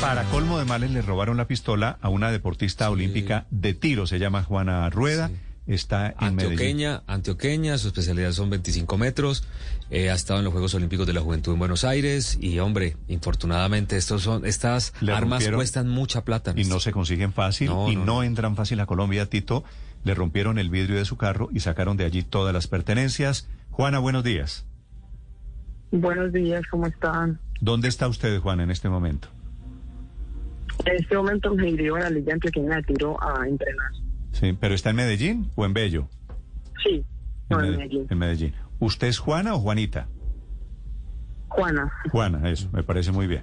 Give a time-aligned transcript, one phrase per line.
[0.00, 2.92] Para colmo de males, le robaron la pistola a una deportista sí.
[2.92, 4.06] olímpica de tiro.
[4.06, 5.28] Se llama Juana Rueda.
[5.28, 5.34] Sí.
[5.66, 7.04] Está en Antioqueña, Medellín.
[7.06, 9.44] Antioqueña, su especialidad son 25 metros.
[9.90, 12.38] Eh, ha estado en los Juegos Olímpicos de la Juventud en Buenos Aires.
[12.40, 16.54] Y hombre, infortunadamente, estos son, estas Le armas cuestan mucha plata.
[16.56, 18.22] Y no se consiguen fácil No, y no, no, no.
[18.22, 19.64] entran fácil a Colombia, Tito.
[20.02, 23.48] Le rompieron el vidrio de su carro y sacaron de allí todas las pertenencias.
[23.70, 24.64] Juana, buenos días.
[25.92, 27.38] Buenos días, ¿cómo están?
[27.60, 29.28] ¿Dónde está usted, Juana, en este momento?
[30.84, 33.90] En este momento me dirijo a la Liga Antioqueña de Tiro a entrenar.
[34.32, 36.08] Sí, ¿pero está en Medellín o en Bello?
[36.82, 37.04] Sí,
[37.48, 38.06] no, en Mede- Medellín.
[38.08, 38.54] en Medellín.
[38.78, 40.08] ¿Usted es Juana o Juanita?
[41.48, 43.42] Juana, Juana, eso, me parece muy bien.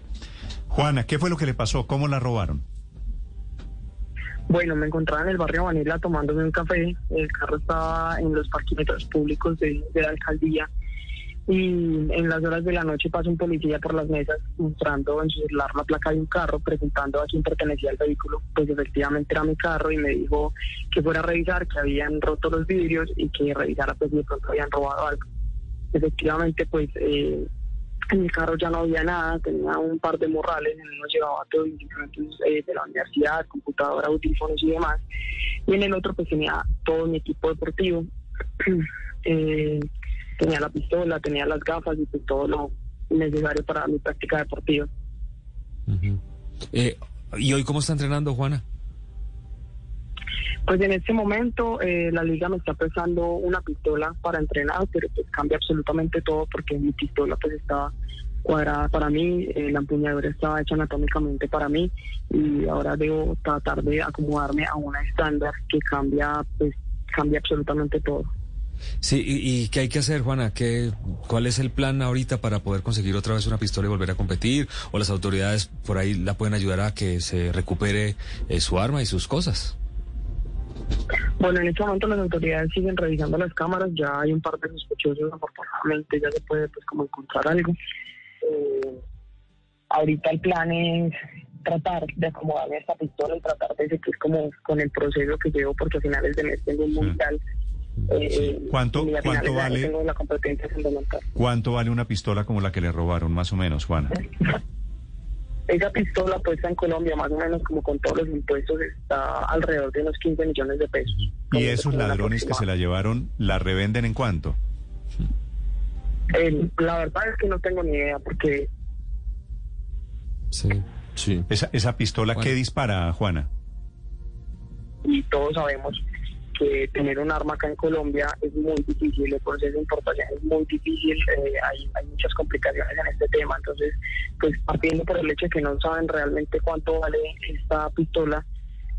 [0.69, 1.87] Juana, ¿qué fue lo que le pasó?
[1.87, 2.61] ¿Cómo la robaron?
[4.49, 6.95] bueno, me encontraba en el barrio Vanilla tomándome un café.
[7.09, 10.69] El carro estaba en los parquímetros públicos de, de la alcaldía.
[11.47, 15.29] Y en las horas de la noche pasó un policía por las mesas mostrando en
[15.29, 18.41] su celular la placa de un carro, preguntando a quién pertenecía el vehículo.
[18.53, 20.53] Pues efectivamente era mi carro y me dijo
[20.91, 24.23] que fuera a revisar, que habían roto los vidrios y que revisara pues si de
[24.25, 25.25] pronto habían robado algo.
[25.93, 27.47] Efectivamente, pues eh,
[28.11, 31.45] en mi carro ya no había nada, tenía un par de morrales, en uno llevaba
[31.49, 34.99] todo instrumentos eh, de la universidad, computadora, audífonos y demás.
[35.65, 38.05] Y en el otro pues tenía todo mi equipo deportivo.
[39.29, 39.79] Eh,
[40.37, 42.71] tenía la pistola, tenía las gafas y pues todo lo
[43.09, 44.87] necesario para mi práctica deportiva.
[46.71, 46.97] Eh,
[47.37, 48.63] ¿Y hoy cómo está entrenando, Juana?
[50.65, 55.07] Pues en este momento eh, la liga me está prestando una pistola para entrenar, pero
[55.15, 57.93] pues cambia absolutamente todo porque mi pistola pues estaba
[58.43, 61.89] cuadrada para mí, eh, la empuñadura estaba hecha anatómicamente para mí
[62.29, 66.75] y ahora debo tratar de acomodarme a una estándar que cambia pues
[67.15, 68.23] cambia absolutamente todo.
[68.99, 70.53] Sí, ¿y, y qué hay que hacer, Juana?
[70.53, 70.91] ¿Qué,
[71.27, 74.15] ¿Cuál es el plan ahorita para poder conseguir otra vez una pistola y volver a
[74.15, 74.67] competir?
[74.91, 78.15] ¿O las autoridades por ahí la pueden ayudar a que se recupere
[78.49, 79.77] eh, su arma y sus cosas?
[81.39, 84.69] Bueno, en este momento las autoridades siguen revisando las cámaras, ya hay un par de
[84.69, 87.73] sospechosos, afortunadamente ya se puede pues como encontrar algo.
[88.41, 89.01] Eh,
[89.89, 91.13] ahorita el plan es
[91.63, 95.51] tratar de acomodarme a esta pistola y tratar de seguir como con el proceso que
[95.51, 97.39] llevo porque a finales de mes tengo un mundial.
[98.11, 99.81] Eh, ¿Cuánto- cuánto vale?
[99.83, 101.19] Tengo la competencia fundamental.
[101.33, 104.09] ¿Cuánto vale una pistola como la que le robaron, más o menos, Juana?
[105.67, 109.91] Esa pistola puesta en Colombia, más o menos como con todos los impuestos, está alrededor
[109.91, 111.13] de unos 15 millones de pesos.
[111.51, 114.55] ¿Y esos ladrones que se la llevaron, la revenden en cuánto?
[116.39, 118.69] Eh, la verdad es que no tengo ni idea porque
[120.51, 120.69] Sí,
[121.15, 121.43] sí.
[121.49, 122.55] Esa, esa pistola, ¿qué Juana.
[122.55, 123.49] dispara, Juana?
[125.03, 125.93] y todos sabemos
[126.57, 130.43] que tener un arma acá en Colombia es muy difícil, el proceso de importación es
[130.43, 133.93] muy difícil, eh, hay, hay muchas complicaciones en este tema, entonces,
[134.39, 137.17] pues partiendo por el hecho de que no saben realmente cuánto vale
[137.49, 138.45] esta pistola,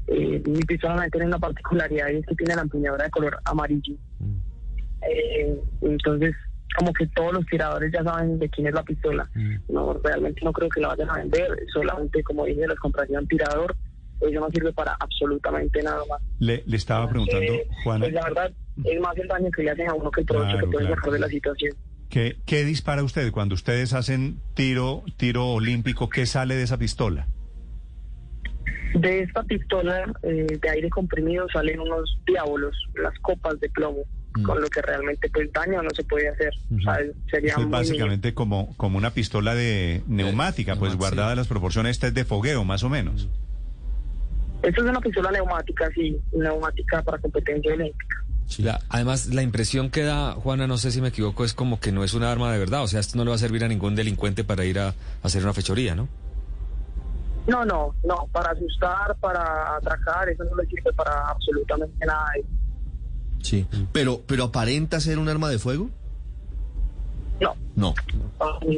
[0.06, 3.94] eh, mi pistola tiene una particularidad y es que tiene la empuñadura de color amarillo.
[5.02, 6.34] Eh, entonces,
[6.76, 9.28] como que todos los tiradores ya saben de quién es la pistola.
[9.68, 13.28] No, realmente no creo que la vayan a vender, solamente como dije, los compraría un
[13.28, 13.76] tirador,
[14.20, 16.20] eso no sirve para absolutamente nada más.
[16.38, 18.52] Le, le estaba preguntando, Eh, Juana, pues la verdad,
[18.84, 20.86] es más el daño que le hacen a uno que el provecho Claro, que pueden
[20.88, 21.00] claro.
[21.00, 21.76] sacar de la situación.
[22.08, 26.08] ¿qué, ¿qué dispara usted cuando ustedes hacen tiro, tiro olímpico?
[26.08, 27.26] ¿Qué sale de esa pistola?
[28.94, 34.04] De esta pistola eh, de aire comprimido salen unos diábolos, las copas de plomo,
[34.36, 34.42] Mm.
[34.42, 36.52] con lo que realmente pues daño no se puede hacer.
[36.76, 36.98] O sea,
[37.30, 42.08] sería es básicamente como, como una pistola de neumática, pues neumática, guardada las proporciones, esta
[42.08, 43.26] es de fogueo, más o menos.
[44.62, 48.16] Esto es una pistola neumática, sí, neumática para competencia olímpica.
[48.58, 51.92] La- además, la impresión que da, Juana, no sé si me equivoco, es como que
[51.92, 52.82] no es una arma de verdad.
[52.82, 54.94] O sea, esto no le va a servir a ningún delincuente para ir a, a
[55.22, 56.08] hacer una fechoría, ¿no?
[57.46, 62.30] No, no, no, para asustar, para atracar, eso no le sirve para absolutamente nada.
[63.42, 63.66] Sí.
[63.92, 65.88] Pero, pero aparenta ser un arma de fuego.
[67.40, 67.54] No.
[67.76, 67.94] No.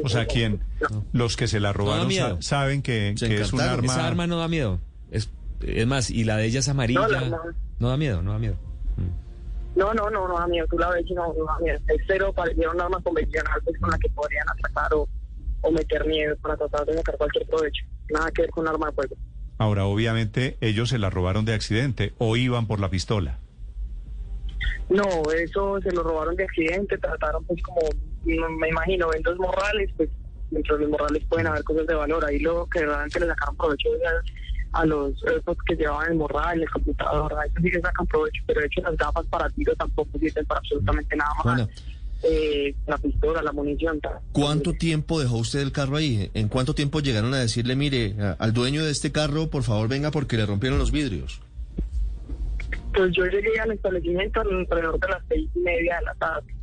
[0.03, 0.61] O sea, ¿quién?
[0.89, 1.03] No.
[1.11, 2.09] Los que se la robaron
[2.41, 3.85] saben que, que es un arma...
[3.91, 4.79] Esa arma no da miedo.
[5.63, 7.01] Es, más, y la de ella es amarilla.
[7.01, 7.37] No, la- no.
[7.79, 8.55] No da miedo, no da miedo.
[9.75, 10.67] No, no, no, no da miedo.
[10.69, 11.79] Tú la ves y no, no da miedo.
[11.87, 15.07] Es cero parecía un arma convencional pues, con la que podrían atracar o,
[15.61, 17.83] o meter miedo para tratar de sacar cualquier provecho.
[18.09, 19.15] Nada que ver con un arma de fuego.
[19.57, 23.39] Ahora, obviamente, ellos se la robaron de accidente o iban por la pistola.
[24.89, 27.79] No, eso se lo robaron de accidente, trataron pues como,
[28.25, 30.09] me imagino, ven dos morrales, pues
[30.49, 33.55] dentro de los morrales pueden haber cosas de valor, ahí lo que realmente le sacaron
[33.55, 34.11] provecho a,
[34.73, 38.41] a los esos que llevaban el morral, el computador, a eso sí que sacan provecho,
[38.47, 41.43] pero de hecho las gafas para tiro tampoco sirven para absolutamente nada más.
[41.43, 41.67] Juana.
[42.23, 43.99] Eh, la pistola, la munición.
[43.99, 44.13] tal.
[44.31, 46.29] ¿Cuánto tiempo dejó usted el carro ahí?
[46.35, 50.11] ¿En cuánto tiempo llegaron a decirle, mire, al dueño de este carro, por favor venga
[50.11, 51.41] porque le rompieron los vidrios?
[52.93, 56.53] Pues yo llegué al establecimiento alrededor de las seis y media de la tarde,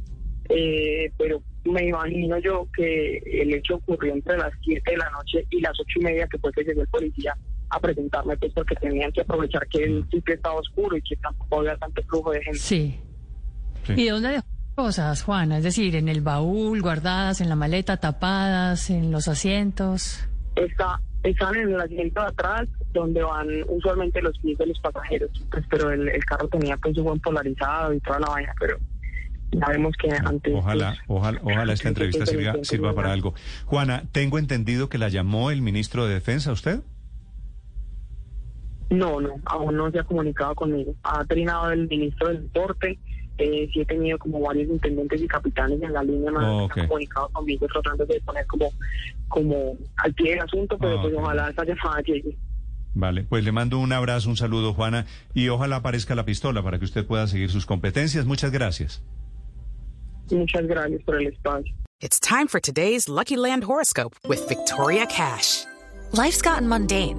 [0.50, 5.44] Eh, pero me imagino yo que el hecho ocurrió entre las siete de la noche
[5.50, 7.36] y las ocho y media que fue que llegó el policía
[7.70, 11.60] a presentarme, pues porque tenían que aprovechar que el sitio estaba oscuro y que tampoco
[11.60, 12.58] había tanto flujo de gente.
[12.58, 13.00] Sí.
[13.84, 13.94] Sí.
[13.96, 15.58] ¿Y de dónde dejó cosas, Juana?
[15.58, 20.28] Es decir, en el baúl, guardadas, en la maleta, tapadas, en los asientos.
[20.56, 25.30] Está, están en el asiento de atrás donde van usualmente los pies de los pasajeros,
[25.50, 28.78] pues, pero el, el carro tenía pues su buen polarizado y toda la vaina, pero
[29.52, 30.54] ya vemos que antes...
[30.54, 33.34] Ojalá, pues, ojalá, ojalá esta entrevista sirva, sirva para algo.
[33.66, 36.80] Juana, tengo entendido que la llamó el ministro de Defensa, ¿usted?
[38.90, 40.94] No, no, aún no se ha comunicado conmigo.
[41.02, 42.98] Ha trinado el ministro del deporte.
[43.36, 46.72] Eh, sí he tenido como varios intendentes y capitanes en la línea, no Oh, se
[46.72, 46.78] ok.
[46.78, 48.72] han comunicado conmigo tratando de poner como,
[49.28, 51.20] como al pie del asunto, pero Ah, pues ok.
[51.22, 52.36] ojalá esa llamada llegue.
[52.94, 56.78] Vale, pues le mando un abrazo, un saludo, Juana, y ojalá aparezca la pistola para
[56.80, 58.24] que usted pueda seguir sus competencias.
[58.26, 59.04] Muchas gracias.
[60.30, 61.72] Muchas gracias por el espacio.
[62.00, 65.64] It's time for today's Lucky Land horoscope with Victoria Cash.
[66.12, 67.18] Life's gotten mundane,